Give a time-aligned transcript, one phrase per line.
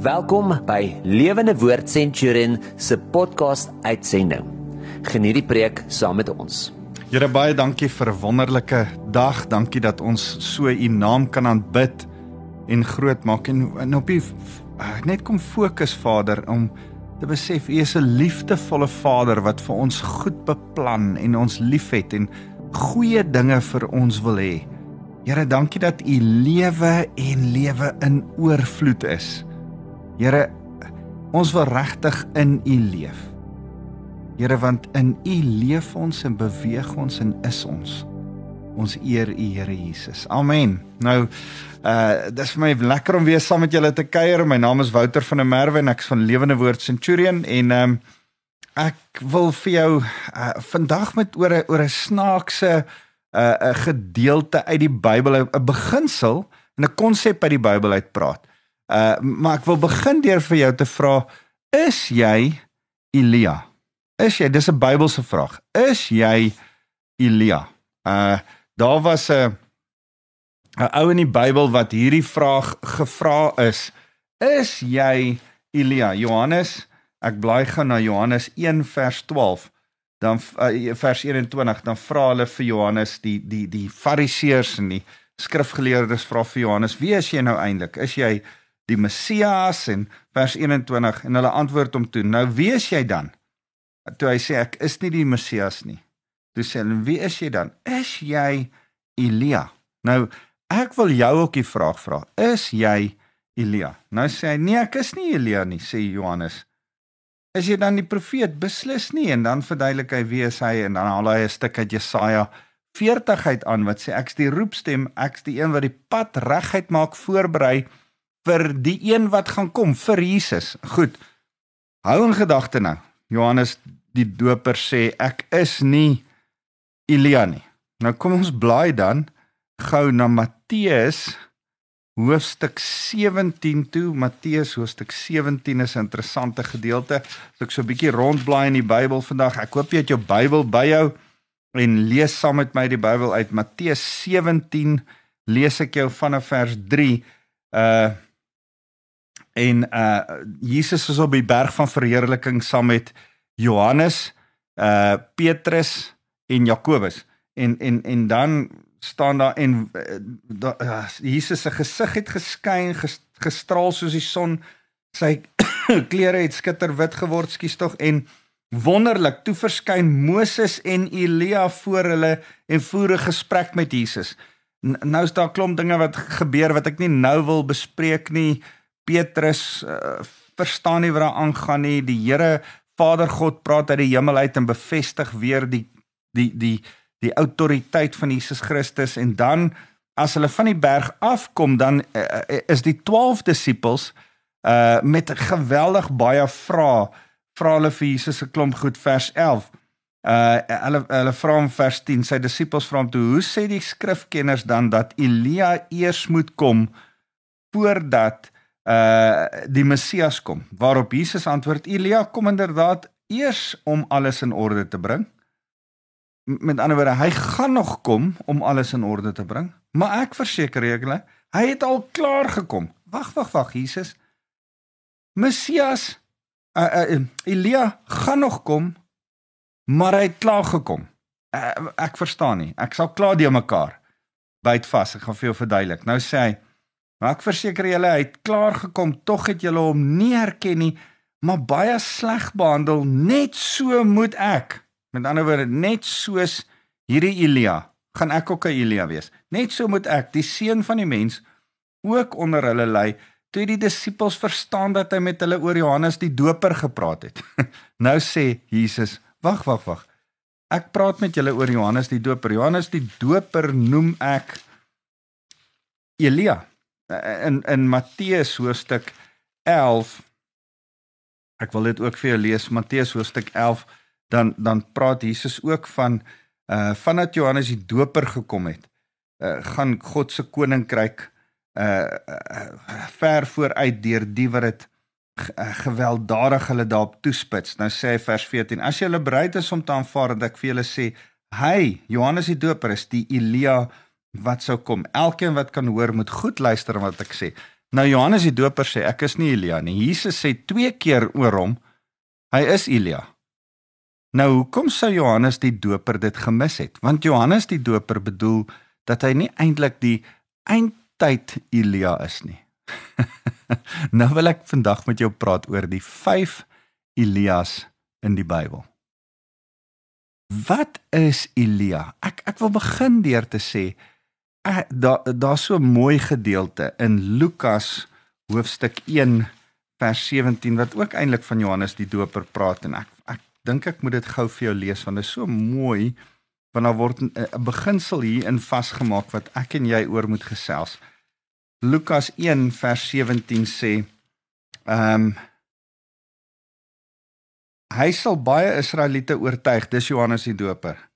[0.00, 4.46] Welkom by Lewende Woord Centurion se podcast uitsending.
[5.04, 6.70] Geniet die preek saam met ons.
[7.10, 9.44] Here baie dankie vir 'n wonderlike dag.
[9.48, 12.06] Dankie dat ons so u naam kan aanbid
[12.68, 14.22] en groot maak en, en op u
[15.04, 16.70] net kom fokus Vader om
[17.20, 22.14] te besef u is 'n liefdevolle Vader wat vir ons goed beplan en ons liefhet
[22.14, 22.28] en
[22.72, 24.64] goeie dinge vir ons wil hê.
[25.26, 29.44] Here, dankie dat u lewe en lewe in oorvloed is.
[30.20, 30.50] Here,
[31.32, 33.20] ons wil regtig in u leef.
[34.36, 37.94] Here, want in u leef ons en beweeg ons en is ons.
[38.76, 40.26] Ons eer u Here Jesus.
[40.28, 40.76] Amen.
[41.00, 41.22] Nou,
[41.80, 44.44] uh dis vir my lekker om weer saam met julle te kuier.
[44.44, 47.72] My naam is Wouter van der Merwe en ek is van Lewende Woord Centurion en
[47.78, 47.96] um
[48.76, 52.84] ek wil vir jou uh vandag met oor 'n oor 'n snaakse
[53.32, 56.44] uh 'n gedeelte uit die Bybel, 'n beginsel
[56.76, 58.49] en 'n konsep uit die Bybel uitpraat.
[58.90, 61.14] Uh maar ek wil begin deur vir jou te vra,
[61.70, 62.52] is jy
[63.14, 63.56] Elia?
[64.18, 64.50] Is jy?
[64.50, 65.60] Dis 'n Bybelse vraag.
[65.74, 66.52] Is jy
[67.16, 67.68] Elia?
[68.02, 68.38] Uh
[68.74, 69.56] daar was 'n
[70.78, 73.92] 'n ou in die Bybel wat hierdie vraag gevra is.
[74.38, 75.38] Is jy
[75.70, 76.14] Elia?
[76.14, 76.86] Johannes,
[77.20, 79.70] ek blaai gou na Johannes 1 vers 12
[80.20, 85.02] dan uh, vers 21 dan vra hulle vir Johannes die die die fariseërs en die
[85.40, 88.34] skrifgeleerdes vra vir Johannes wie is jy nou eintlik is jy
[88.90, 93.30] die Messias en vers 21 en hulle antwoord hom toe nou wie is jy dan?
[94.18, 96.00] Toe hy sê ek is nie die Messias nie.
[96.56, 97.72] Toe sê hulle wie is jy dan?
[97.86, 98.66] Is jy
[99.20, 99.68] Elia?
[100.06, 100.24] Nou
[100.70, 103.12] ek wil jou ook die vraag vra is jy
[103.60, 103.94] Elia?
[104.10, 106.64] Nou sê hy nee ek is nie Elia nie sê Johannes.
[107.58, 108.60] Is jy dan die profeet?
[108.62, 109.26] Beslis nie.
[109.34, 112.46] En dan verduidelik hy wie is hy en dan haal hy 'n stuk uit Jesaja
[112.98, 116.90] 40 uit aan wat sê ek's die roepstem, ek's die een wat die pad reguit
[116.90, 117.86] maak voorberei
[118.50, 120.74] vir die een wat gaan kom, vir Jesus.
[120.96, 121.14] Goed.
[122.06, 122.96] Hou in gedagte nou.
[123.30, 123.76] Johannes
[124.16, 126.22] die Doper sê ek is nie
[127.10, 127.62] Elia nie.
[128.02, 129.28] Nou kom ons blaai dan
[129.80, 131.28] gou na Matteus
[132.20, 134.10] hoofstuk 17 toe.
[134.16, 137.22] Matteus hoofstuk 17 is 'n interessante gedeelte.
[137.22, 140.18] As ek so 'n bietjie rondblaai in die Bybel vandag, ek hoop jy het jou
[140.18, 141.12] Bybel by jou
[141.78, 145.00] en lees saam met my die Bybel uit Matteus 17.
[145.46, 147.24] Lees ek jou vanaf vers 3.
[147.70, 148.10] Uh
[149.60, 153.12] en uh Jesus is op die berg van verheerliking saam met
[153.60, 154.30] Johannes,
[154.80, 156.14] uh Petrus
[156.46, 157.24] en Jakobus.
[157.54, 160.02] En en en dan staan daar en uh,
[160.42, 162.94] da, uh, Jesus se gesig het geskyn,
[163.40, 164.60] gestraal soos die son.
[165.16, 165.40] Sy
[166.12, 168.22] klere het skitterwit geword, skuis tog en
[168.70, 172.34] wonderlik toe verskyn Moses en Elia voor hulle
[172.70, 174.36] en voer 'n gesprek met Jesus.
[174.86, 178.62] N nou is daar klomp dinge wat gebeur wat ek nie nou wil bespreek nie.
[179.10, 180.20] Petrus uh,
[180.60, 181.98] verstaan nie wat daar aangaan nie.
[182.06, 182.60] Die Here
[183.00, 185.86] Vader God praat uit die hemel uit en bevestig weer die
[186.36, 186.78] die die
[187.20, 189.70] die autoriteit van Jesus Christus en dan
[190.20, 194.12] as hulle van die berg afkom dan uh, is die 12 disippels
[194.68, 197.08] uh met geweldig baie vrae
[197.56, 199.68] vra hulle vir Jesus 'n klomp goed vers 11
[200.28, 203.80] uh hulle hulle vra hom vers 10 sy disippels vra hom toe hoe sê die
[203.80, 206.88] skrifkenners dan dat Elia eers moet kom
[207.72, 208.50] voordat
[208.90, 214.88] uh die Messias kom waarop Jesus antwoord Elia kom inderdaad eers om alles in orde
[214.88, 215.26] te bring
[216.58, 220.34] met ander woorde, hy gaan nog kom om alles in orde te bring, maar ek
[220.34, 221.20] verseker julle,
[221.54, 222.90] hy het al klaar gekom.
[223.10, 224.14] Wag, wag, wag, Jesus.
[225.38, 226.18] Messias
[226.78, 228.94] uh, uh, Elia gaan nog kom,
[229.90, 231.06] maar hy het klaar gekom.
[231.56, 232.72] Uh, ek verstaan nie.
[232.78, 233.96] Ek sal klaar die mekaar
[234.62, 235.16] byt vas.
[235.18, 236.04] Ek gaan vir jou verduidelik.
[236.06, 236.50] Nou sê hy,
[237.20, 240.94] maar ek verseker julle, hy het klaar gekom, tog het julle hom nie herken nie,
[241.44, 243.04] maar baie sleg behandel.
[243.04, 246.60] Net so moet ek Met ander woorde, net soos
[247.10, 249.30] hierdie Elia, gaan ek ook 'n Elia wees.
[249.50, 251.42] Net so moet ek, die seun van die mens,
[252.06, 253.16] ook onder hulle lê.
[253.50, 257.42] Toe die disippels verstaan dat hy met hulle oor Johannes die Doper gepraat het.
[258.06, 260.06] nou sê Jesus, wag, wag, wag.
[260.70, 262.52] Ek praat met julle oor Johannes die Doper.
[262.52, 264.60] Johannes die Doper noem ek
[266.16, 266.69] Elia.
[267.10, 269.12] In in Matteus hoofstuk
[269.62, 270.20] 11
[271.60, 273.84] Ek wil dit ook vir jou lees Matteus hoofstuk 11
[274.30, 276.22] dan dan praat Jesus ook van
[276.72, 278.86] uh vandat Johannes die Doper gekom het,
[279.42, 281.26] uh gaan God se koninkryk
[281.74, 284.86] uh, uh ver vooruit deur die wat dit
[285.82, 287.76] gewelddadig hulle daarop toespits.
[287.80, 290.74] Nou sê hy vers 14: As jy bereid is om te aanvaar dat ek vir
[290.74, 291.10] julle sê,
[291.56, 293.88] hy, Johannes die Doper is die Elia
[294.38, 295.04] wat sou kom.
[295.12, 297.52] Elkeen wat kan hoor moet goed luister wat ek sê.
[297.96, 299.96] Nou Johannes die Doper sê ek is nie Elia nie.
[299.98, 301.76] Jesus sê twee keer oor hom
[302.54, 303.24] hy is Elia.
[304.38, 307.00] Nou hoekom sou Johannes die Doper dit gemis het?
[307.02, 308.62] Want Johannes die Doper bedoel
[309.10, 310.20] dat hy nie eintlik die
[310.70, 312.60] eindtyd Elia is nie.
[314.18, 316.60] nou wil ek vandag met jou praat oor die 5
[317.18, 317.84] Elias
[318.22, 318.84] in die Bybel.
[320.50, 322.12] Wat is Elia?
[322.26, 323.92] Ek ek wil begin deur te sê
[324.88, 328.08] daar daar's so 'n mooi gedeelte in Lukas
[328.46, 329.48] hoofstuk 1
[329.96, 334.02] vers 17 wat ook eintlik van Johannes die Doper praat en ek ek dink ek
[334.02, 336.14] moet dit gou vir jou lees want dit is so mooi
[336.72, 340.98] want daar word 'n beginsel hier in vasgemaak wat ek en jy oor moet gesels.
[341.80, 344.04] Lukas 1 vers 17 sê
[344.84, 345.36] ehm um,
[347.94, 351.10] hy sal baie Israeliete oortuig, dis Johannes die Doper.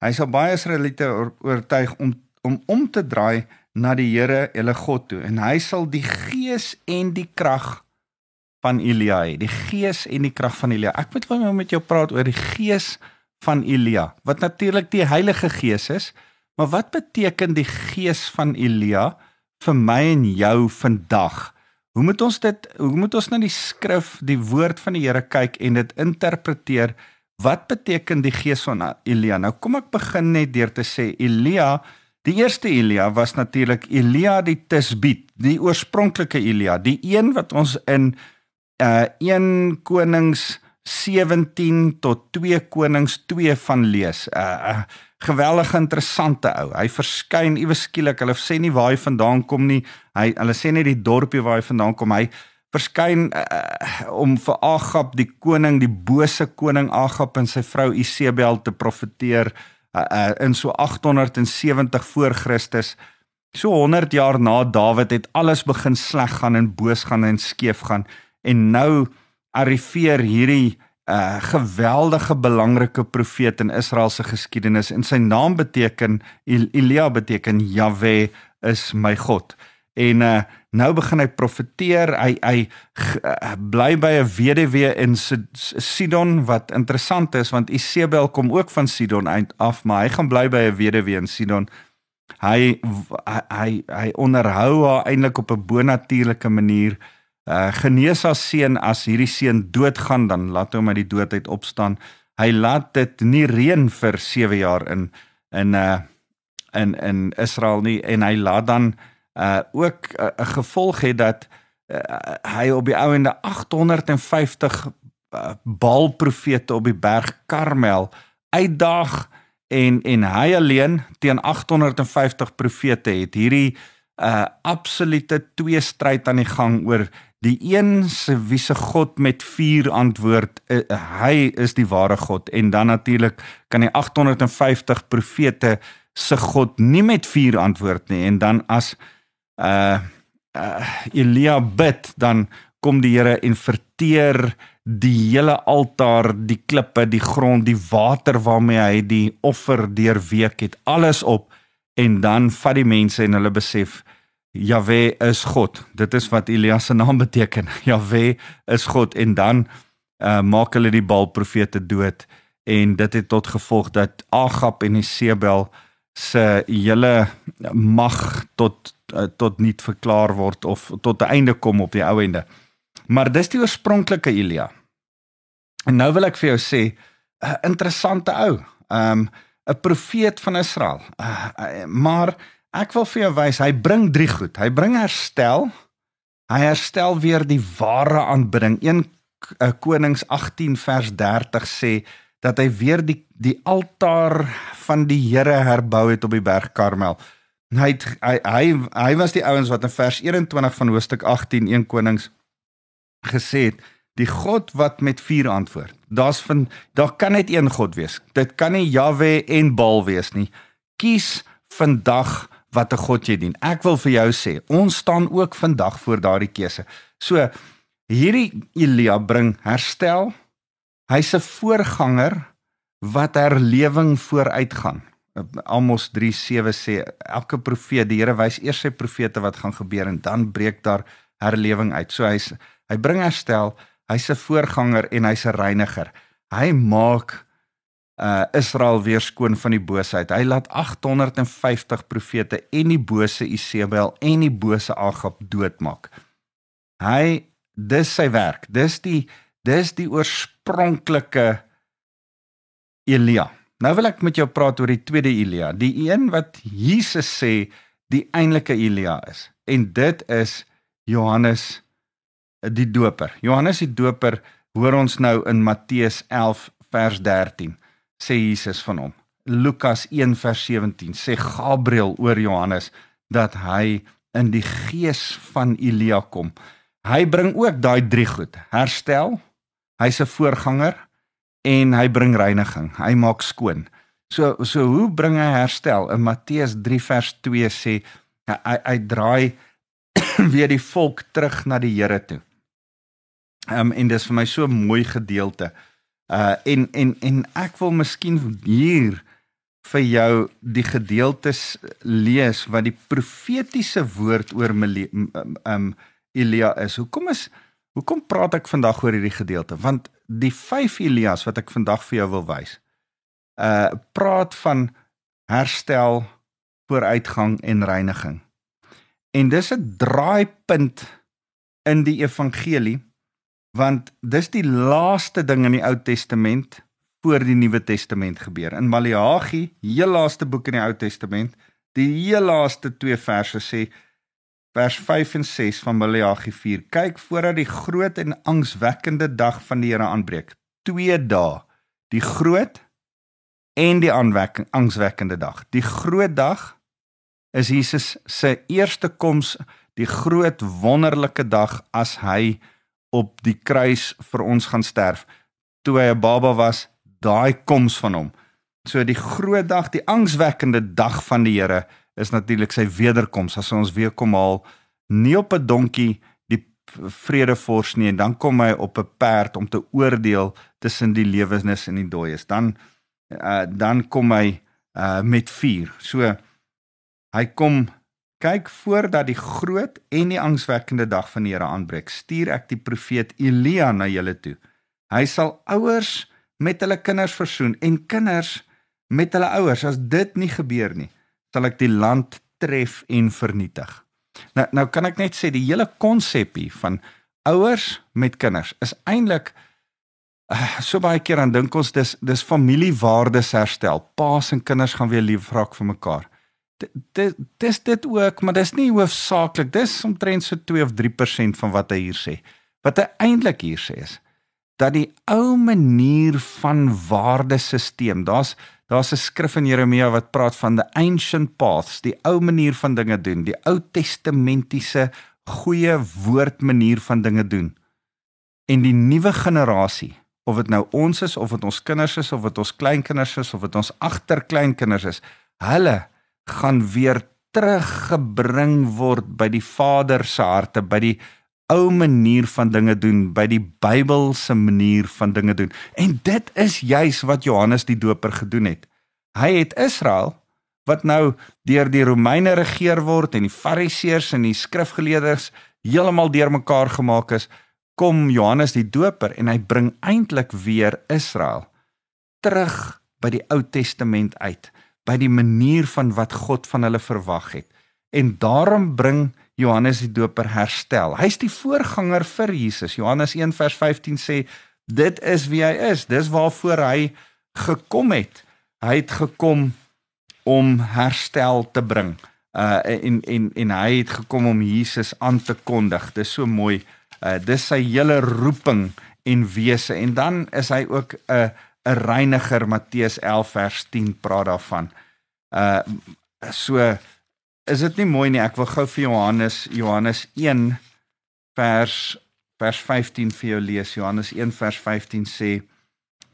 [0.00, 1.04] Hy sal baie Israeliete
[1.40, 5.88] oortuig om om om te draai na die Here, hulle God toe en hy sal
[5.90, 7.80] die gees en die krag
[8.64, 10.94] van Elia hê, die gees en die krag van Elia.
[10.96, 12.94] Ek moet nou met jou praat oor die gees
[13.44, 16.12] van Elia, wat natuurlik die Heilige Gees is,
[16.56, 19.10] maar wat beteken die gees van Elia
[19.64, 21.50] vir my en jou vandag?
[21.94, 25.22] Hoe moet ons dit hoe moet ons na die skrif, die woord van die Here
[25.22, 26.94] kyk en dit interpreteer?
[27.42, 29.38] Wat beteken die gees van Elia?
[29.42, 31.82] Nou kom ek begin net deur te sê Elia,
[32.24, 37.76] die eerste Elia was natuurlik Elia die Tisbiet, die oorspronklike Elia, die een wat ons
[37.90, 38.14] in
[38.82, 44.28] uh 1 Konings 17 tot 2 Konings 2 van lees.
[44.32, 44.40] Uh,
[44.72, 44.82] uh
[45.24, 46.66] geweldige interessante ou.
[46.76, 48.18] Hy verskyn iewes skielik.
[48.20, 49.78] Hulle sê nie waar hy vandaan kom nie.
[50.12, 52.12] Hy hulle sê net die dorpie waar hy vandaan kom.
[52.12, 52.26] Hy
[52.74, 58.60] verskyn uh, om vir Agab die koning, die bose koning Agab en sy vrou Isebel
[58.66, 62.96] te profeteer uh, uh, in so 870 voor Christus.
[63.52, 67.80] So 100 jaar na Dawid het alles begin sleg gaan en boos gaan en skeef
[67.80, 68.06] gaan
[68.42, 69.06] en nou
[69.50, 77.10] arriveer hierdie uh, geweldige belangrike profeet in Israel se geskiedenis en sy naam beteken Elia
[77.10, 78.30] beteken Jahwe
[78.60, 79.54] is my God.
[79.94, 80.42] En uh,
[80.74, 82.10] nou begin hy profeteer.
[82.18, 82.66] Hy hy
[83.22, 88.90] uh, bly by 'n weduwee in Sidon wat interessant is want Isebel kom ook van
[88.90, 91.68] Sidon af, maar hy gaan bly by 'n weduwee in Sidon.
[92.42, 92.80] Hy
[93.54, 96.98] hy hy onderhou haar eintlik op 'n bonatuurlike manier
[97.46, 101.48] uh, genees haar seun as hierdie seun doodgaan dan laat hom uit die dood uit
[101.48, 101.98] opstaan.
[102.34, 105.12] Hy laat dit nie reën vir 7 jaar in
[105.54, 106.02] in uh
[106.74, 109.13] in in Israel nie en hy laat dan uh
[109.72, 111.48] ook 'n uh, gevolg het dat
[111.86, 111.98] uh,
[112.56, 114.86] hy op die ouende 850
[115.34, 118.10] uh, Baal-profete op die berg Karmel
[118.48, 119.28] uitdaag
[119.66, 123.34] en en hy alleen teen 850 profete het.
[123.34, 123.76] Hierdie
[124.22, 127.08] uh absolute twee stryd aan die gang oor
[127.42, 130.78] die een se wie se God met vuur antwoord uh,
[131.20, 132.48] hy is die ware God.
[132.48, 135.78] En dan natuurlik kan die 850 profete
[136.14, 138.24] se God nie met vuur antwoord nie.
[138.26, 139.02] En dan as uh,
[139.58, 139.98] uh
[141.10, 142.46] Elia bid dan
[142.78, 144.54] kom die Here en verteer
[144.84, 150.76] die hele altaar, die klippe, die grond, die water waarmee hy die offer deurweek het,
[150.84, 151.48] alles op
[151.98, 154.02] en dan vat die mense en hulle besef
[154.54, 155.80] Jahwe is God.
[155.98, 157.66] Dit is wat Elias se naam beteken.
[157.90, 158.36] Jahwe
[158.70, 159.64] is God en dan
[160.22, 162.22] uh, maak hulle die Baal profete dood
[162.70, 165.66] en dit het tot gevolg dat Agab en Isebel
[166.14, 167.26] se hele
[167.72, 172.22] mag tot uh, tot niet verklaar word of tot 'n einde kom op die ou
[172.22, 172.46] ende.
[173.06, 174.70] Maar dis die oorspronklike Elia.
[175.84, 176.96] En nou wil ek vir jou sê
[177.42, 178.62] 'n interessante ou.
[178.88, 179.28] Um
[179.66, 181.00] 'n profeet van Israel.
[181.20, 182.36] Uh, uh, maar
[182.74, 184.58] Ek wil vir jou wys, hy bring drie goed.
[184.58, 185.68] Hy bring herstel.
[186.50, 188.80] Hy herstel weer die ware aanbidding.
[188.82, 189.04] 1
[189.62, 191.92] eh, Konings 18 vers 30 sê
[192.44, 194.44] dat hy weer die die altaar
[194.84, 197.16] van die Here herbou het op die berg Karmel.
[197.74, 201.66] Hy het, hy hy hy was die ouens wat in vers 21 van hoofstuk 18
[201.72, 202.28] 1 Konings
[203.26, 203.82] gesê het
[204.20, 205.96] die God wat met vuur antwoord.
[206.06, 208.20] Daar's van daar kan net een God wees.
[208.32, 210.50] Dit kan nie Jahwe en Baal wees nie.
[211.02, 211.42] Kies
[211.74, 213.56] vandag wat 'n God jy dien.
[213.62, 216.84] Ek wil vir jou sê, ons staan ook vandag voor daardie keuse.
[217.18, 217.48] So
[218.06, 220.32] hierdie Elia bring herstel.
[221.12, 222.54] Hy's 'n voorganger
[222.98, 225.02] wat herlewing vooruitgaan.
[225.64, 230.20] Amos 3:7 sê elke profeet, die Here wys eers sy profete wat gaan gebeur en
[230.20, 231.04] dan breek daar
[231.42, 232.12] herlewing uit.
[232.12, 232.52] So hy's
[232.88, 233.76] hy bring herstel,
[234.08, 236.12] hy's 'n voorganger en hy's 'n reiniger.
[236.50, 237.44] Hy maak
[238.16, 240.30] uh Israel weer skoon van die boosheid.
[240.30, 246.10] Hy laat 850 profete en die bose Isebel en die bose Agab doodmaak.
[247.02, 248.66] Hy dis sy werk.
[248.70, 249.28] Dis die
[249.64, 250.08] dis die
[250.64, 251.62] oorspronklike
[253.06, 253.50] Elia.
[253.82, 257.68] Nou wil ek met jou praat oor die tweede Elia, die een wat Jesus sê
[258.08, 259.50] die eintlike Elia is.
[259.68, 260.64] En dit is
[261.06, 261.82] Johannes
[262.64, 263.34] die Doper.
[263.42, 264.40] Johannes die Doper
[264.74, 267.76] hoor ons nou in Matteus 11 vers 13
[268.22, 269.14] sê Jesus van hom.
[269.44, 272.88] Lukas 1 vers 17 sê Gabriël oor Johannes
[273.28, 274.00] dat hy
[274.34, 276.54] in die gees van Elia kom.
[277.04, 279.36] Hy bring ook daai drie goed: herstel,
[280.02, 280.94] hy's 'n voorganger
[281.64, 282.92] en hy bring reiniging.
[282.96, 283.88] Hy maak skoon.
[284.32, 286.10] So so hoe bring hy herstel?
[286.12, 287.94] In Matteus 3 vers 2 sê
[288.50, 289.54] hy hy, draai
[290.52, 292.40] weer die volk terug na die Here toe.
[293.70, 295.72] Ehm um, en dis vir my so 'n mooi gedeelte.
[296.28, 299.22] Uh en en en ek wil miskien hier
[299.84, 305.30] vir jou die gedeeltes lees wat die profetiese woord oor ehm
[305.64, 305.94] um,
[306.34, 306.96] Elia is.
[306.96, 307.48] Hoekom is
[307.94, 309.78] hoekom praat ek vandag oor hierdie gedeelte?
[309.80, 312.78] Want die 5 Elias wat ek vandag vir jou wil wys,
[313.60, 314.88] uh praat van
[315.50, 316.24] herstel,
[316.90, 318.40] vooruitgang en reiniging.
[319.34, 321.04] En dis 'n draaipunt
[321.84, 323.00] in die evangelie
[323.74, 326.78] want dis die laaste ding in die Ou Testament
[327.24, 328.72] voor die Nuwe Testament gebeur.
[328.72, 331.56] In Maleagi, heel laaste boek in die Ou Testament,
[331.98, 333.88] die heel laaste twee verse sê
[334.74, 339.80] vers 5 en 6 van Maleagi 4: Kyk voordat die groot en angswekkende dag van
[339.80, 340.54] die Here aanbreek.
[340.82, 341.62] Twee dae.
[342.10, 342.82] Die groot
[343.78, 345.64] en die aanwekking angswekkende dag.
[345.70, 346.74] Die groot dag
[347.50, 349.56] is Jesus se eerste koms,
[349.94, 352.58] die groot wonderlike dag as hy
[353.14, 355.22] op die kruis vir ons gaan sterf
[355.86, 356.88] toe hy 'n baba was
[357.22, 358.30] daai koms van hom
[358.88, 361.86] so die groot dag die angswekkende dag van die Here
[362.20, 364.64] is natuurlik sy wederkoms as ons weer kom haal
[365.08, 366.64] nie op 'n donkie die
[367.26, 371.88] vredevors nie en dan kom hy op 'n perd om te oordeel tussen die lewendes
[371.88, 372.76] en die dooies dan
[373.30, 374.60] uh, dan kom hy
[374.96, 376.36] uh, met vuur so
[377.34, 377.88] hy kom
[378.44, 382.76] Kyk voordat die groot en die angswekkende dag van die Here aanbreek, stuur ek die
[382.76, 384.58] profeet Elia na julle toe.
[385.14, 386.26] Hy sal ouers
[386.60, 388.58] met hulle kinders versoen en kinders
[389.08, 389.86] met hulle ouers.
[389.88, 391.08] As dit nie gebeur nie,
[391.54, 393.90] sal ek die land tref en vernietig.
[394.58, 396.98] Nou nou kan ek net sê die hele konsep hier van
[397.46, 399.52] ouers met kinders is eintlik
[400.50, 404.02] uh, so baie keer aan dink ons dis dis familiewaardes herstel.
[404.18, 406.30] Paas en kinders gaan weer lief raak vir mekaar
[407.12, 409.72] dit dis dit ook, maar dis nie hoofsaaklik.
[409.72, 412.38] Dis omtrent so 2 of 3% van wat hy hier sê.
[412.84, 414.18] Wat hy eintlik hier sê is
[414.82, 418.56] dat die ou manier van waardesisteem, daar's
[418.86, 422.94] daar's 'n skrif in Jeremia wat praat van the ancient paths, die ou manier van
[422.94, 425.10] dinge doen, die Ou Testamentiese
[425.44, 427.76] goeie woord manier van dinge doen.
[428.66, 430.14] En die nuwe generasie,
[430.44, 433.54] of dit nou ons is of dit ons kinders is of dit ons kleinkinders is
[433.54, 435.22] of dit ons agterkleinkinders is,
[435.64, 436.08] hulle
[436.44, 437.22] gaan weer
[437.54, 441.14] teruggebring word by die Vader se harte, by die
[441.72, 445.72] ou manier van dinge doen, by die Bybelse manier van dinge doen.
[445.96, 448.88] En dit is juis wat Johannes die Doper gedoen het.
[449.38, 450.34] Hy het Israel
[450.84, 451.32] wat nou
[451.64, 455.48] deur die Romeine regeer word en die Fariseërs en die skrifgeleerdes
[455.84, 457.48] heeltemal deurmekaar gemaak is,
[457.96, 461.64] kom Johannes die Doper en hy bring eintlik weer Israel
[462.44, 464.68] terug by die Ou Testament uit
[465.08, 467.66] by die manier van wat God van hulle verwag het.
[468.12, 471.14] En daarom bring Johannes die Doper herstel.
[471.18, 472.96] Hy's die voorganger vir Jesus.
[472.98, 474.38] Johannes 1 vers 15 sê
[474.90, 476.06] dit is wie hy is.
[476.10, 477.12] Dis waarvoor hy
[477.66, 478.42] gekom het.
[478.84, 479.70] Hy het gekom
[480.44, 482.14] om herstel te bring.
[482.54, 486.10] Uh en en en hy het gekom om Jesus aan te kondig.
[486.18, 486.82] Dis so mooi.
[487.22, 488.90] Uh dis sy hele roeping
[489.24, 491.48] en wese en dan is hy ook 'n uh,
[491.84, 494.90] 'n reiniger Matteus 11 vers 10 praat daarvan.
[495.50, 495.80] Uh
[496.50, 496.98] so
[497.70, 498.42] is dit nie mooi nie.
[498.42, 500.74] Ek wil gou vir Johannes Johannes 1
[501.56, 501.96] vers
[502.60, 503.94] vers 15 vir jou lees.
[503.96, 505.52] Johannes 1 vers 15 sê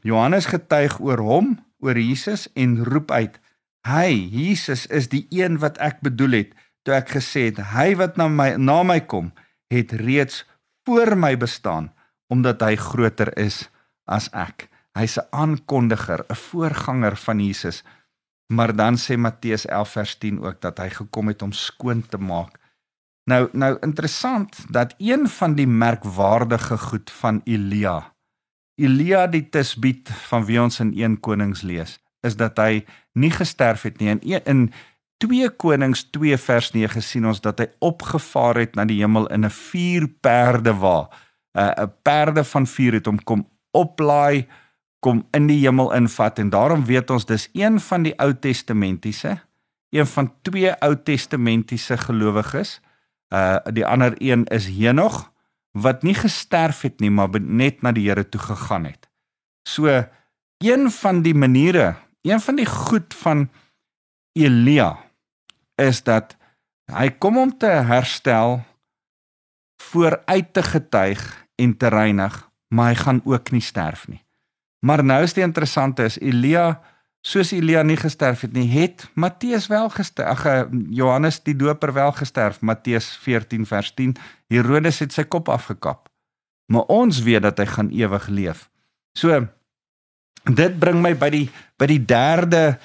[0.05, 3.39] Johannes getuig oor hom, oor Jesus en roep uit:
[3.87, 6.51] "Hy, Jesus is die een wat ek bedoel het
[6.83, 9.31] toe ek gesê het: Hy wat na my na my kom,
[9.71, 10.45] het reeds
[10.85, 11.93] voor my bestaan
[12.29, 13.69] omdat hy groter is
[14.05, 17.83] as ek." Hy's 'n aankondiger, 'n voorganger van Jesus.
[18.51, 22.17] Maar dan sê Matteus 11 vers 10 ook dat hy gekom het om skoon te
[22.19, 22.57] maak.
[23.29, 28.11] Nou nou interessant dat een van die merkwaardige goed van Elia
[28.81, 32.81] Elia die tisbiet van wie ons in 1 Konings lees, is dat hy
[33.13, 34.15] nie gesterf het nie.
[34.15, 34.63] In e, in
[35.21, 39.45] 2 Konings 2 vers 9 sien ons dat hy opgevaar het na die hemel in
[39.45, 41.09] 'n vuur perde wa.
[41.53, 44.47] 'n 'n perde van vuur het hom kom oplaai,
[45.01, 49.39] kom in die hemel invat en daarom weet ons dis een van die Ou Testamentiese,
[49.89, 52.79] een van twee Ou Testamentiese gelowiges.
[53.33, 55.31] Uh die ander een is Henog
[55.71, 59.07] wat nie gesterf het nie, maar net na die Here toe gegaan het.
[59.67, 59.87] So
[60.61, 63.49] een van die maniere, een van die goed van
[64.37, 64.97] Elia
[65.75, 66.35] is dat
[66.91, 68.61] hy kom om te herstel
[69.81, 71.21] vooruit te getuig
[71.55, 72.35] en te reinig,
[72.67, 74.21] maar hy gaan ook nie sterf nie.
[74.85, 76.81] Maar nou is die interessante is Elia
[77.21, 80.27] soos Elia nie gesterf het nie, het Matteus wel gesterf.
[80.27, 84.15] Ag eh, Johannes die Doper wel gesterf, Matteus 14 vers 10.
[84.49, 86.09] Herodes het sy kop afgekap.
[86.71, 88.69] Maar ons weet dat hy gaan ewig leef.
[89.17, 89.45] So
[90.49, 91.47] dit bring my by die
[91.77, 92.79] by die derde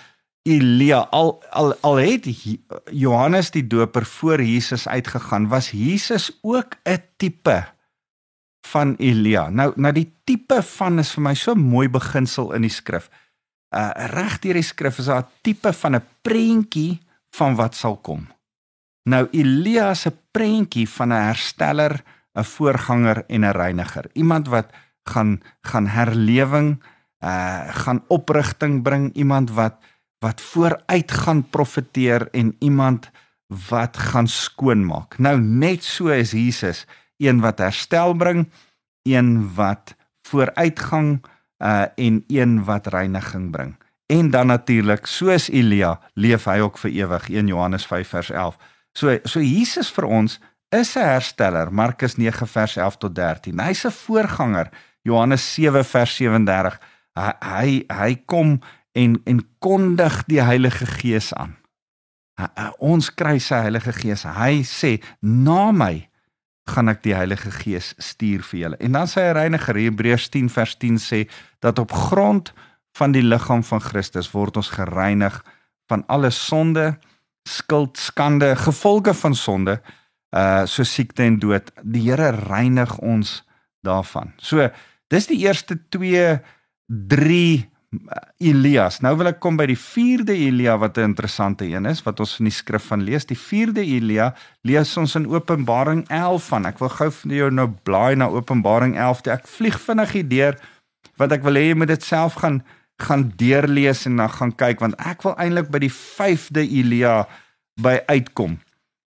[0.47, 2.27] Elia al al al het
[2.93, 7.65] Johannes die Doper voor Jesus uitgegaan was Jesus ook 'n tipe
[8.73, 9.49] van Elia.
[9.51, 13.11] Nou nou die tipe van is vir my so mooi beginsel in die skrif.
[13.75, 17.97] Uh reg deur die skrif is daar 'n tipe van 'n prentjie van wat sal
[17.97, 18.27] kom.
[19.05, 22.03] Nou Elia se prentjie van 'n hersteller,
[22.35, 24.05] 'n voorganger en 'n reiniger.
[24.13, 24.71] Iemand wat
[25.05, 26.83] gaan gaan herlewing,
[27.21, 29.75] uh gaan oprigting bring, iemand wat
[30.19, 33.11] wat vooruit gaan profeteer en iemand
[33.47, 35.19] wat gaan skoonmaak.
[35.19, 36.87] Nou net so is Jesus
[37.19, 38.49] een wat herstel bring,
[39.03, 39.95] een wat
[40.29, 41.25] vooruitgang
[41.59, 43.77] uh en een wat reiniging bring.
[44.07, 47.29] En dan natuurlik, soos Elia, leef hy ook vir ewig.
[47.31, 48.57] 1 Johannes 5 vers 11.
[48.93, 51.73] So so Jesus vir ons is 'n hersteller.
[51.73, 53.61] Markus 9 vers 11 tot 13.
[53.61, 54.69] Hy's 'n voorganger.
[55.03, 56.81] Johannes 7 vers 37.
[57.15, 58.61] Hy hy, hy kom
[58.93, 61.57] en en kondig die Heilige Gees aan.
[62.79, 64.23] Ons kry sy Heilige Gees.
[64.23, 66.09] Hy sê na my
[66.67, 68.79] gaan ek die Heilige Gees stuur vir julle.
[68.83, 71.21] En dan sê hy reiniger Hebreërs 10 vers 10 sê
[71.65, 72.53] dat op grond
[72.99, 75.39] van die liggaam van Christus word ons gereinig
[75.91, 76.97] van alle sonde,
[77.47, 79.79] skuld, skande, gevolge van sonde,
[80.35, 81.71] uh so siekte en dood.
[81.83, 83.43] Die Here reinig ons
[83.87, 84.35] daarvan.
[84.43, 84.67] So,
[85.13, 86.41] dis die eerste 2
[86.87, 87.71] 3
[88.39, 88.99] Elias.
[89.01, 92.39] Nou wil ek kom by die 4de Elia wat 'n interessante een is wat ons
[92.39, 93.25] in die skrif van lees.
[93.25, 96.67] Die 4de Elia lees ons in Openbaring 11 van.
[96.67, 99.21] Ek wil gou vir jou nou blaai na Openbaring 11.
[99.21, 99.33] Toe.
[99.33, 100.59] Ek vlieg vinnig hier deur
[101.17, 102.63] want ek wil hê jy moet dit self gaan
[102.99, 107.27] gaan deurlees en dan gaan kyk want ek wil eintlik by die 5de Elia
[107.81, 108.59] by uitkom.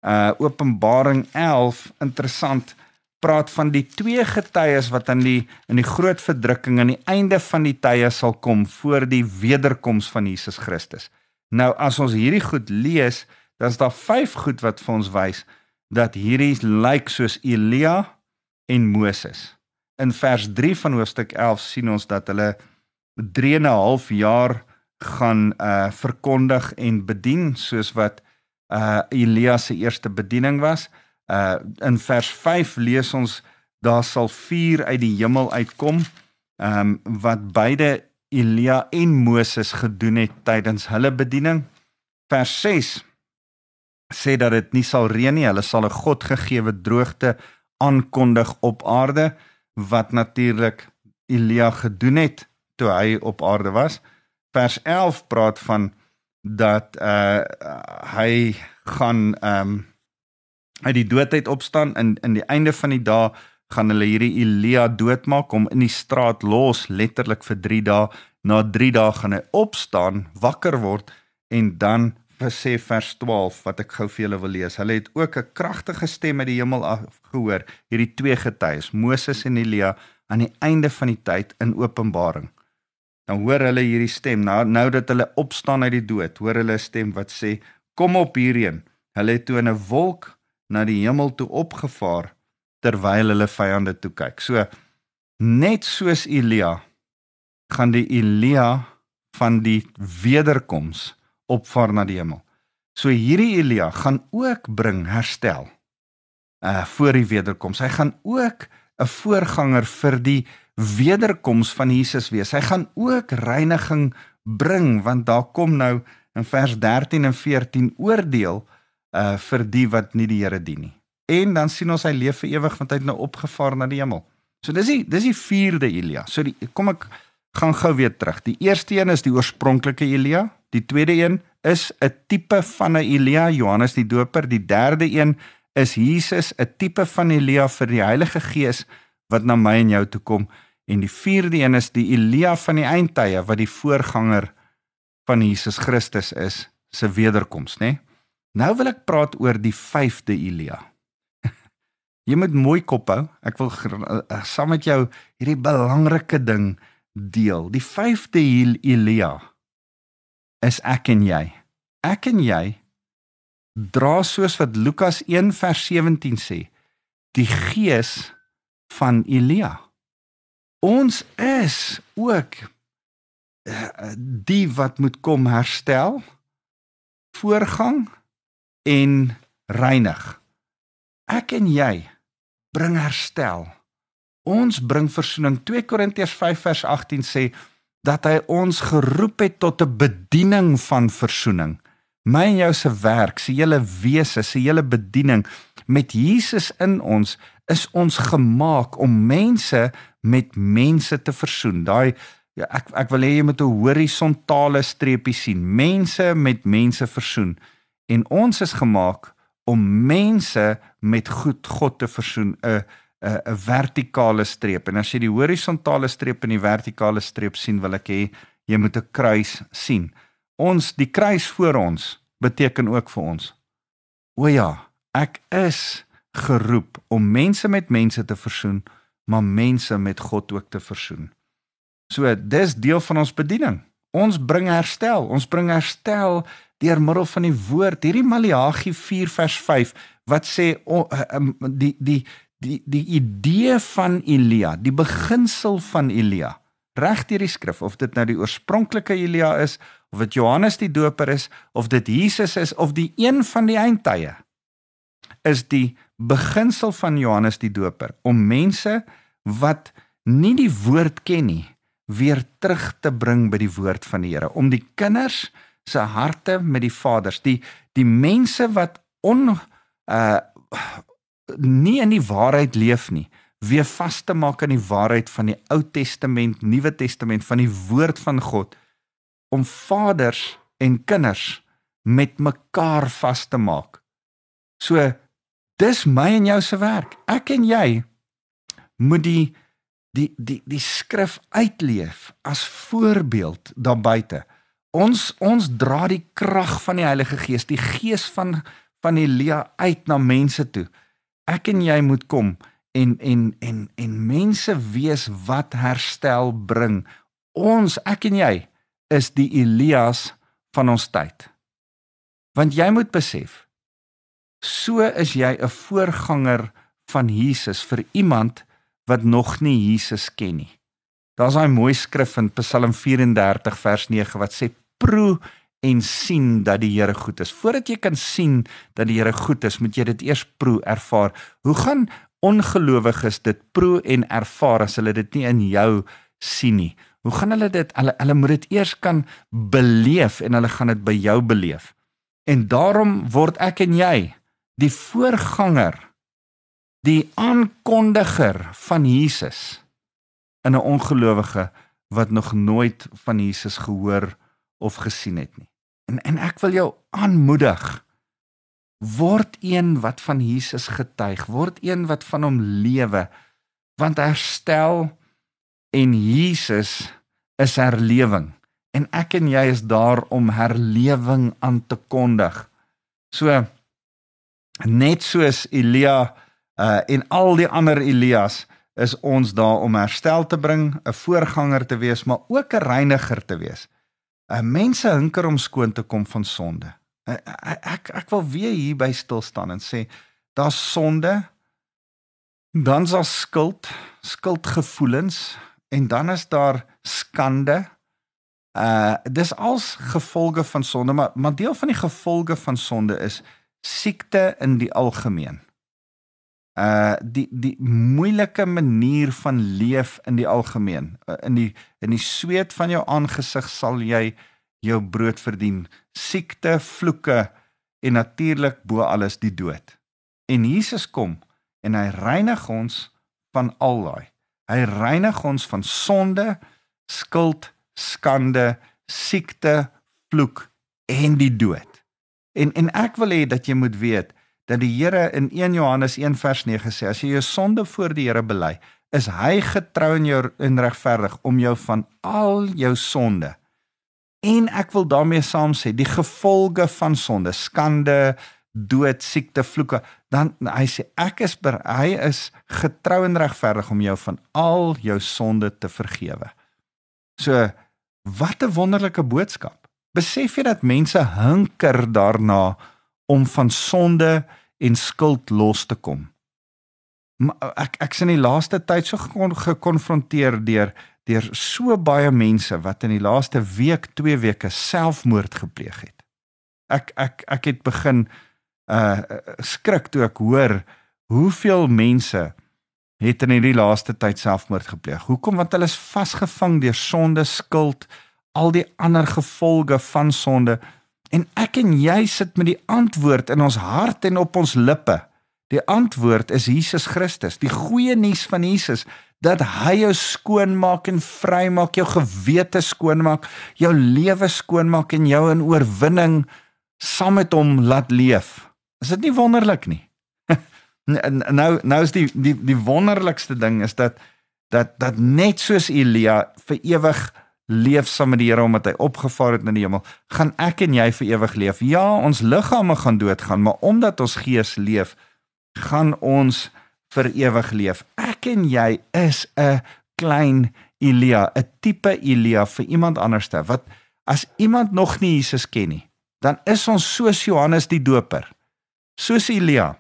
[0.03, 2.75] Uh Openbaring 11 interessant
[3.27, 7.41] praat van die twee getuies wat aan die in die groot verdrukking aan die einde
[7.43, 11.09] van die tye sal kom voor die wederkoms van Jesus Christus.
[11.51, 13.25] Nou as ons hierdie goed lees,
[13.59, 15.43] dan is daar vyf goed wat vir ons wys
[15.95, 18.05] dat hierdie lyk soos Elia
[18.71, 19.57] en Moses.
[20.03, 22.55] In vers 3 van hoofstuk 11 sien ons dat hulle
[23.17, 24.62] 3 en 'n half jaar
[25.03, 28.23] gaan uh verkondig en bedien soos wat
[28.69, 30.89] uh Elia se eerste bediening was.
[31.27, 33.43] Uh in vers 5 lees ons
[33.81, 36.03] daar sal vuur uit die hemel uitkom.
[36.57, 41.65] Ehm um, wat beide Elia en Moses gedoen het tydens hulle bediening.
[42.29, 43.05] Vers 6
[44.15, 47.37] sê dat dit nie sal reën nie, hulle sal 'n God gegeewe droogte
[47.77, 49.35] aankondig op aarde
[49.75, 50.89] wat natuurlik
[51.27, 54.01] Elia gedoen het toe hy op aarde was.
[54.53, 55.93] Vers 11 praat van
[56.43, 57.43] dat uh
[58.17, 59.95] hy gaan ehm um,
[60.87, 63.31] uit die doodheid opstaan in in die einde van die dae
[63.75, 68.07] gaan hulle hierdie Elia doodmaak om in die straat los letterlik vir 3 dae.
[68.46, 71.11] Na 3 dae gaan hy opstaan wakker word
[71.51, 72.12] en dan
[72.53, 74.77] sê vers 12 wat ek gou vir julle wil lees.
[74.77, 76.85] Hulle het ook 'n kragtige stem uit die hemel
[77.33, 79.96] gehoor hierdie twee getuies Moses en Elia
[80.29, 82.51] aan die einde van die tyd in Openbaring.
[83.27, 86.75] Dan hoor hulle hierdie stem nou nou dat hulle opstaan uit die dood hoor hulle
[86.75, 87.59] 'n stem wat sê
[87.94, 88.85] kom op hierheen.
[89.16, 90.36] Hulle het toe in 'n wolk
[90.68, 92.33] na die hemel toe opgevaar
[92.85, 94.40] terwyl hulle vyande toe kyk.
[94.40, 94.64] So
[95.42, 96.76] net soos Elia
[97.74, 98.85] gaan die Elia
[99.37, 99.83] van die
[100.22, 101.14] wederkoms
[101.50, 102.40] opvaar na die hemel.
[102.96, 105.68] So hierdie Elia gaan ook bring herstel
[106.64, 107.83] uh voor die wederkoms.
[107.85, 112.52] Hy gaan ook 'n voorganger vir die wederkoms van Jesus wees.
[112.52, 116.00] Hy gaan ook reiniging bring want daar kom nou
[116.35, 118.68] in vers 13 en 14 oordeel
[119.16, 120.94] uh vir die wat nie die Here dien nie.
[121.26, 123.98] En dan sien ons hy leef vir ewig want hy het nou opgevaar na die
[124.02, 124.22] hemel.
[124.64, 126.26] So dis die dis die vierde Elia.
[126.31, 127.09] So die kom ek
[127.57, 128.42] gaan gou weer terug.
[128.44, 130.48] Die eerste een is die oorspronklike Elia.
[130.74, 134.48] Die tweede een is 'n tipe van 'n Elia, Johannes die Doper.
[134.48, 135.37] Die derde een
[135.74, 138.87] is Jesus, 'n tipe van Elia vir die Heilige Gees
[139.29, 140.48] wat na my en jou toe kom.
[140.87, 144.52] En die vierde een is die Elia van die eindtye wat die voorganger
[145.26, 147.98] van Jesus Christus is se wederkoms, né?
[148.57, 150.79] Nou wil ek praat oor die vyfde Elia.
[152.29, 153.27] Jy moet mooi kop hou.
[153.45, 155.03] Ek wil uh, saam met jou
[155.37, 156.73] hierdie belangrike ding
[157.12, 157.69] deel.
[157.73, 159.35] Die vyfde Elia
[160.64, 161.45] is ek en jy.
[162.07, 162.64] Ek en jy
[163.77, 166.62] dra soos wat Lukas 1 vers 17 sê,
[167.37, 168.33] die gees
[168.97, 169.75] van Elia.
[170.81, 172.57] Ons is ook
[173.69, 176.23] uh, die wat moet kom herstel,
[177.37, 178.07] voorgang
[178.87, 179.35] en
[179.66, 180.22] reinig.
[181.27, 182.07] Ek en jy
[182.77, 183.66] bring herstel.
[184.46, 185.59] Ons bring verzoening.
[185.66, 187.49] 2 Korintiërs 5 vers 18 sê
[188.07, 191.81] dat hy ons geroep het tot 'n bediening van verzoening.
[192.27, 195.46] My en jou se werk, se hele wese, se hele bediening
[195.87, 197.38] met Jesus in ons
[197.70, 201.85] is ons gemaak om mense met mense te versoen.
[201.85, 202.14] Daai
[202.55, 205.77] ja, ek ek wil hê jy moet 'n horisontale streepie sien.
[205.77, 207.59] Mense met mense versoen.
[208.07, 212.85] En ons is gemaak om mense met goed God te versoen 'n
[213.21, 217.81] 'n 'n vertikale streep en as jy die horisontale streep en die vertikale streep sien
[217.81, 218.31] wil ek hê
[218.66, 220.12] jy moet 'n kruis sien.
[220.59, 223.55] Ons die kruis voor ons beteken ook vir ons.
[224.37, 226.05] O ja, ek is
[226.37, 228.85] geroep om mense met mense te versoen,
[229.25, 231.31] maar mense met God ook te versoen.
[232.12, 233.81] So dis deel van ons bediening.
[234.16, 236.42] Ons bring herstel, ons bring herstel
[236.83, 238.05] deur middel van die woord.
[238.05, 239.94] Hierdie Maleagi 4 vers 5
[240.31, 241.07] wat sê oh,
[241.61, 242.22] die die
[242.64, 246.57] die die idee van Elia, die beginsel van Elia.
[246.96, 249.76] Reg deur die skrif of dit nou die oorspronklike Elia is
[250.14, 253.76] of dit Johannes die Doper is of dit Jesus is of die een van die
[253.76, 254.33] eindtye
[255.46, 259.02] is die beginsel van Johannes die Doper om mense
[259.61, 259.92] wat
[260.24, 261.64] nie die woord ken nie
[262.07, 265.47] weer terug te bring by die woord van die Here om die kinders
[265.87, 267.59] se harte met die vaders die
[267.99, 269.51] die mense wat on
[270.07, 270.40] uh
[271.62, 273.29] nie in die waarheid leef nie
[273.62, 277.71] weer vas te maak aan die waarheid van die Ou Testament Nuwe Testament van die
[277.88, 278.75] woord van God
[279.55, 281.62] om vaders en kinders
[282.07, 284.03] met mekaar vas te maak.
[284.83, 285.01] So
[285.81, 287.16] dis my en jou se werk.
[287.27, 288.03] Ek en jy
[289.03, 289.45] moet die
[290.16, 294.44] die die die skrif uitleef as voorbeeld daar buite
[294.96, 298.62] Ons ons dra die krag van die Heilige Gees, die gees van
[299.05, 300.87] van Elia uit na mense toe.
[301.46, 302.55] Ek en jy moet kom
[302.96, 307.02] en en en en mense wees wat herstel bring.
[307.52, 308.55] Ons, ek en jy
[309.12, 310.31] is die Elias
[310.74, 311.46] van ons tyd.
[312.57, 313.66] Want jy moet besef,
[314.64, 316.72] so is jy 'n voorganger
[317.12, 318.64] van Jesus vir iemand
[319.07, 320.73] wat nog nie Jesus ken nie.
[321.37, 324.71] Daar's daai mooi skrif in Psalm 34 vers 9 wat sê
[325.03, 325.38] proe
[325.85, 327.53] en sien dat die Here goed is.
[327.53, 328.64] Voordat jy kan sien
[328.97, 331.35] dat die Here goed is, moet jy dit eers proe, ervaar.
[331.62, 332.07] Hoe gaan
[332.45, 335.90] ongelowiges dit proe en ervaar as hulle dit nie in jou
[336.42, 336.95] sien nie?
[337.27, 341.05] Hoe gaan hulle dit hulle hulle moet dit eers kan beleef en hulle gaan dit
[341.05, 341.92] by jou beleef.
[342.47, 344.19] En daarom word ek en jy
[344.79, 345.97] die voorganger,
[347.07, 349.83] die aankondiger van Jesus
[350.66, 351.71] in 'n ongelowige
[352.09, 354.37] wat nog nooit van Jesus gehoor
[354.79, 355.71] of gesien het nie.
[356.05, 358.05] En en ek wil jou aanmoedig
[358.99, 363.29] word een wat van Jesus getuig, word een wat van hom lewe
[363.95, 365.19] want herstel
[365.90, 367.12] en Jesus
[367.57, 368.53] is herlewing
[368.90, 372.71] en ek en jy is daar om herlewing aan te kondig.
[373.35, 373.64] So
[374.85, 376.35] net soos Elia
[376.77, 381.87] uh en al die ander Elias is ons daar om herstel te bring, 'n voorganger
[381.87, 383.89] te wees, maar ook 'n reiniger te wees.
[384.49, 386.95] 'n mense hinker om skoon te kom van sonde.
[387.25, 387.43] Ek
[387.83, 390.07] ek, ek wil weer hier by stil staan en sê
[390.53, 391.43] daar's sonde,
[392.73, 393.89] dan's daar skuld,
[394.21, 395.59] skuldgevoelens
[395.89, 397.89] en dan is daar skande.
[398.79, 403.43] Uh dis als gevolge van sonde, maar maar deel van die gevolge van sonde is
[403.81, 405.65] siekte in die algemeen
[406.77, 411.73] uh die die moeilike manier van leef in die algemeen uh, in die
[412.05, 414.35] in die sweet van jou aangesig sal jy
[414.85, 415.87] jou brood verdien.
[416.12, 417.51] Siekte vloeke
[418.05, 419.97] en natuurlik bo alles die dood.
[420.53, 421.39] En Jesus kom
[421.81, 423.07] en hy reinig ons
[423.57, 424.27] van al daai.
[424.71, 426.59] Hy reinig ons van sonde,
[427.11, 428.75] skuld, skande,
[429.09, 429.89] siekte,
[430.29, 430.67] vloek
[431.09, 432.03] en die dood.
[432.53, 434.36] En en ek wil hê dat jy moet weet
[434.66, 438.14] dat die Here in 1 Johannes 1 vers 9 sê as jy jou sonde voor
[438.14, 438.76] die Here bely,
[439.14, 443.55] is hy getrou en jou regverdig om jou van al jou sonde
[444.46, 448.37] en ek wil daarmee saam sê die gevolge van sonde, skande,
[448.72, 450.02] dood, siekte, vloeke,
[450.33, 452.50] dan hy sê ek is ber, hy is
[452.83, 456.52] getrou en regverdig om jou van al jou sonde te vergewe.
[457.40, 457.70] So
[458.38, 459.87] wat 'n wonderlike boodskap.
[460.14, 462.76] Besef jy dat mense hinker daarna
[463.27, 464.45] om van sonde
[464.79, 466.27] en skuld los te kom?
[467.37, 470.95] Maar ek ek sien die laaste tyd so gekonfronteer deur
[471.27, 476.23] deur so baie mense wat in die laaste week, 2 weke selfmoord gepleeg het.
[476.89, 478.29] Ek ek ek het begin
[478.87, 479.19] uh
[479.59, 480.79] skrik toe ek hoor
[481.33, 482.55] hoeveel mense
[483.19, 485.27] het in hierdie laaste tyd selfmoord gepleeg.
[485.27, 485.57] Hoekom?
[485.57, 488.07] Want hulle is vasgevang deur sonde, skuld,
[488.57, 490.79] al die ander gevolge van sonde
[491.37, 495.18] en ek en jy sit met die antwoord in ons hart en op ons lippe.
[495.72, 499.05] Die antwoord is Jesus Christus, die goeie nuus van Jesus
[499.44, 503.44] dat hy jou skoon maak en vry maak, jou gewete skoon maak,
[503.77, 506.38] jou lewe skoon maak en jou in oorwinning
[507.03, 508.70] saam met hom laat leef.
[509.05, 510.01] Is dit nie wonderlik nie?
[511.61, 514.16] nou nou is die die die wonderlikste ding is dat
[514.72, 517.20] dat dat net soos Elia vir ewig
[517.66, 520.94] leef saam met die Here omdat hy opgevaar het na die hemel, gaan ek en
[520.94, 521.83] jy vir ewig leef.
[521.83, 525.16] Ja, ons liggame gaan doodgaan, maar omdat ons gees leef,
[525.79, 526.68] gaan ons
[527.14, 528.05] vir ewig leef.
[528.16, 529.83] Ek en jy is 'n
[530.16, 533.85] klein Elia, 'n tipe Elia vir iemand anderste wat
[534.24, 536.09] as iemand nog nie Jesus ken nie,
[536.40, 538.50] dan is ons soos Johannes die Doper.
[539.20, 539.98] Soos Elia.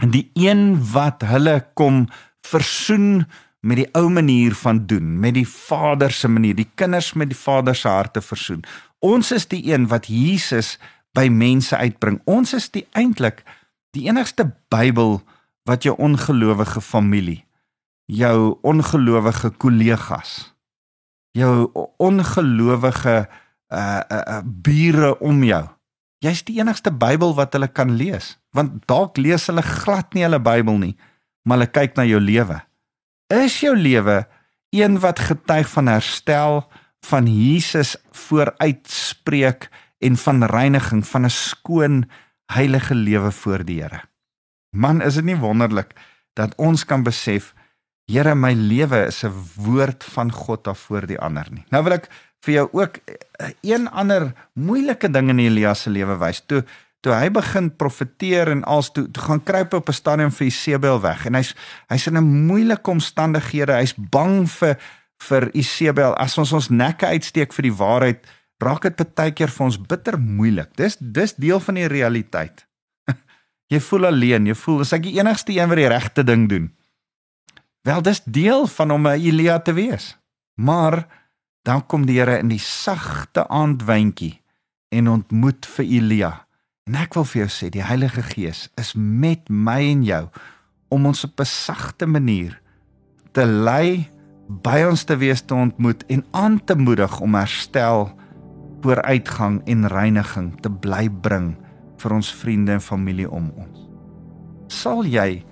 [0.00, 2.08] En die een wat hulle kom
[2.46, 3.26] versoen
[3.60, 7.38] met die ou manier van doen, met die Vader se manier, die kinders met die
[7.38, 8.62] Vader se harte versoen.
[9.04, 10.76] Ons is die een wat Jesus
[11.16, 12.20] by mense uitbring.
[12.26, 13.42] Ons is die eintlik
[13.96, 15.18] die enigste Bybel
[15.68, 17.42] wat jou ongelowige familie,
[18.06, 20.54] jou ongelowige kollegas,
[21.36, 21.68] jou
[21.98, 23.26] ongelowige
[23.68, 25.64] uh uh, uh bure om jou.
[26.24, 30.40] Jy's die enigste Bybel wat hulle kan lees, want dalk lees hulle glad nie hulle
[30.40, 30.94] Bybel nie,
[31.44, 32.62] maar hulle kyk na jou lewe.
[33.28, 34.22] Is jou lewe
[34.72, 36.62] een wat getuig van herstel,
[37.04, 39.68] van Jesus vooruitspreek
[40.00, 42.08] en van reiniging, van 'n skoon
[42.52, 44.00] heilige lewe voor die Here?
[44.70, 45.92] Man, is dit nie wonderlik
[46.32, 47.54] dat ons kan besef
[48.08, 51.64] Here, my lewe is 'n woord van God af voor die ander nie.
[51.68, 52.08] Nou wil ek
[52.40, 52.98] vir jou ook
[53.60, 56.40] een ander moeilike ding in Elias se lewe wys.
[56.46, 56.64] Toe
[57.00, 61.00] toe hy begin profeteer en als toe, toe gaan kruip op 'n stadium vir Isebel
[61.00, 61.54] weg en hy's
[61.88, 63.72] hy's in 'n moeilike omstandighede.
[63.72, 64.78] Hy's bang vir
[65.18, 66.14] vir Isebel.
[66.14, 68.26] As ons ons nekke uitsteek vir die waarheid,
[68.58, 70.76] raak dit baie keer vir ons bitter moeilik.
[70.76, 72.66] Dis dis deel van die realiteit.
[73.72, 76.70] Jy voel alleen, jy voel as ek die enigste een wat die regte ding doen.
[77.84, 80.16] Wel, dis deel van om 'n Elia te wees.
[80.56, 81.06] Maar
[81.62, 84.42] dan kom die Here in die sagte aandwyntjie
[84.88, 86.47] en ontmoet vir Elia.
[86.88, 90.22] En ek wil vir jou sê, die Heilige Gees is met my en jou
[90.88, 92.56] om ons op 'n sagte manier
[93.32, 94.08] te lei,
[94.48, 98.08] by ons te wees te ontmoet en aan te moedig om herstel,
[98.80, 101.56] vooruitgang en reiniging te bly bring
[101.98, 103.84] vir ons vriende en familie om ons.
[104.68, 105.44] Sal jy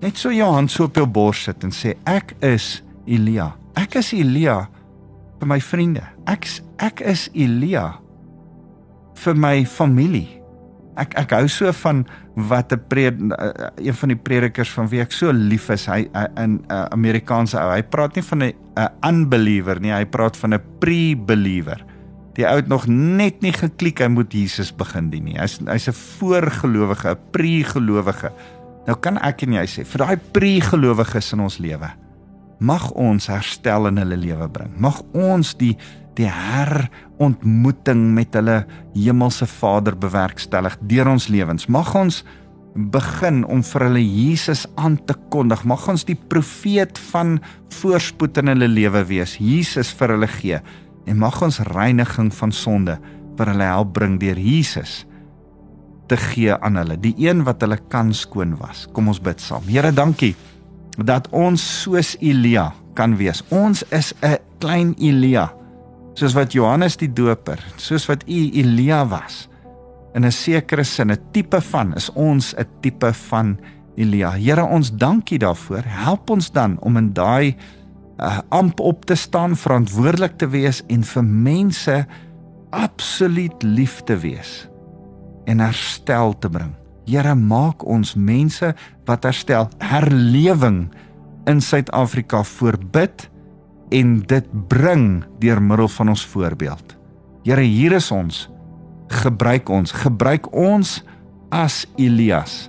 [0.00, 3.54] net so jou hand so op jou bors sit en sê ek is Elia.
[3.76, 4.68] Ek is Elia
[5.38, 6.02] vir my vriende.
[6.26, 6.48] Ek
[6.78, 8.00] ek is Elia
[9.14, 10.39] vir my familie.
[10.98, 13.14] Ek ek hou so van wat 'n pred
[13.76, 17.70] een van die predikers van wie ek so lief is, hy in 'n Amerikaanse ou.
[17.70, 18.54] Hy praat nie van 'n
[19.06, 21.84] unbeliever nie, hy praat van 'n pre-believer.
[22.34, 25.38] Die ou het nog net nie geklik hy moet Jesus begin dien nie.
[25.38, 28.32] Hy's hy's 'n voorgelowige, 'n pre-gelowige.
[28.86, 31.90] Nou kan ek en jy sê vir daai pre-gelowiges in ons lewe
[32.60, 34.72] mag ons herstel in hulle lewe bring.
[34.80, 35.74] Mag ons die
[36.20, 38.62] die herontmoeting met hulle
[38.94, 41.66] hemelse Vader bewerkstellig deur ons lewens.
[41.72, 42.22] Mag ons
[42.74, 45.64] begin om vir hulle Jesus aan te kondig.
[45.66, 47.38] Mag ons die profeet van
[47.80, 49.38] voorspoed in hulle lewe wees.
[49.42, 50.60] Jesus vir hulle gee
[51.08, 52.98] en mag ons reiniging van sonde
[53.38, 55.04] vir hulle help bring deur Jesus
[56.10, 58.86] te gee aan hulle, die een wat hulle kan skoon was.
[58.94, 59.66] Kom ons bid saam.
[59.70, 60.34] Here, dankie
[60.98, 63.44] dat ons soos Elia kan wees.
[63.54, 65.52] Ons is 'n klein Elia,
[66.14, 69.48] soos wat Johannes die Doper, soos wat u Elia was.
[70.14, 73.58] In 'n sekere sin, 'n tipe van is ons 'n tipe van
[73.96, 74.30] Elia.
[74.30, 75.82] Here, ons dankie daarvoor.
[75.84, 77.56] Help ons dan om in daai
[78.20, 82.06] uh, amp op te staan, verantwoordelik te wees en vir mense
[82.70, 84.68] absoluut lief te wees
[85.44, 86.74] en herstel te bring.
[87.08, 88.74] Here, maak ons mense
[89.08, 90.90] wat herstel, herlewing
[91.50, 93.26] in Suid-Afrika voorbid
[93.90, 96.96] en dit bring deur middel van ons voorbeeld.
[97.44, 98.48] Here, hier is ons.
[99.10, 101.00] Gebruik ons, gebruik ons
[101.50, 102.68] as Elias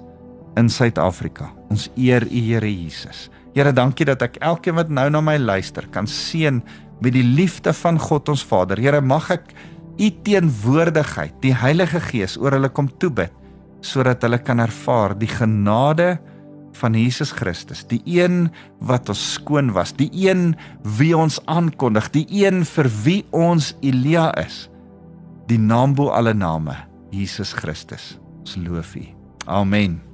[0.57, 1.51] in Suid-Afrika.
[1.69, 3.29] Ons eer U Here Jesus.
[3.53, 6.61] Here, dankie dat ek elkeen wat nou na my luister kan seën
[7.01, 8.79] met die liefde van God ons Vader.
[8.81, 9.53] Here, mag ek
[10.01, 13.35] U teenwoordigheid, die Heilige Gees oor hulle kom toebid
[13.81, 16.19] sodat hulle kan ervaar die genade
[16.81, 18.49] van Jesus Christus, die een
[18.81, 20.55] wat ons skoon was, die een
[20.97, 24.65] wie ons aankondig, die een vir wie ons Elia is.
[25.51, 26.77] Die naam bo alle name,
[27.13, 28.15] Jesus Christus.
[28.41, 29.05] Ons loof U.
[29.45, 30.10] Amen.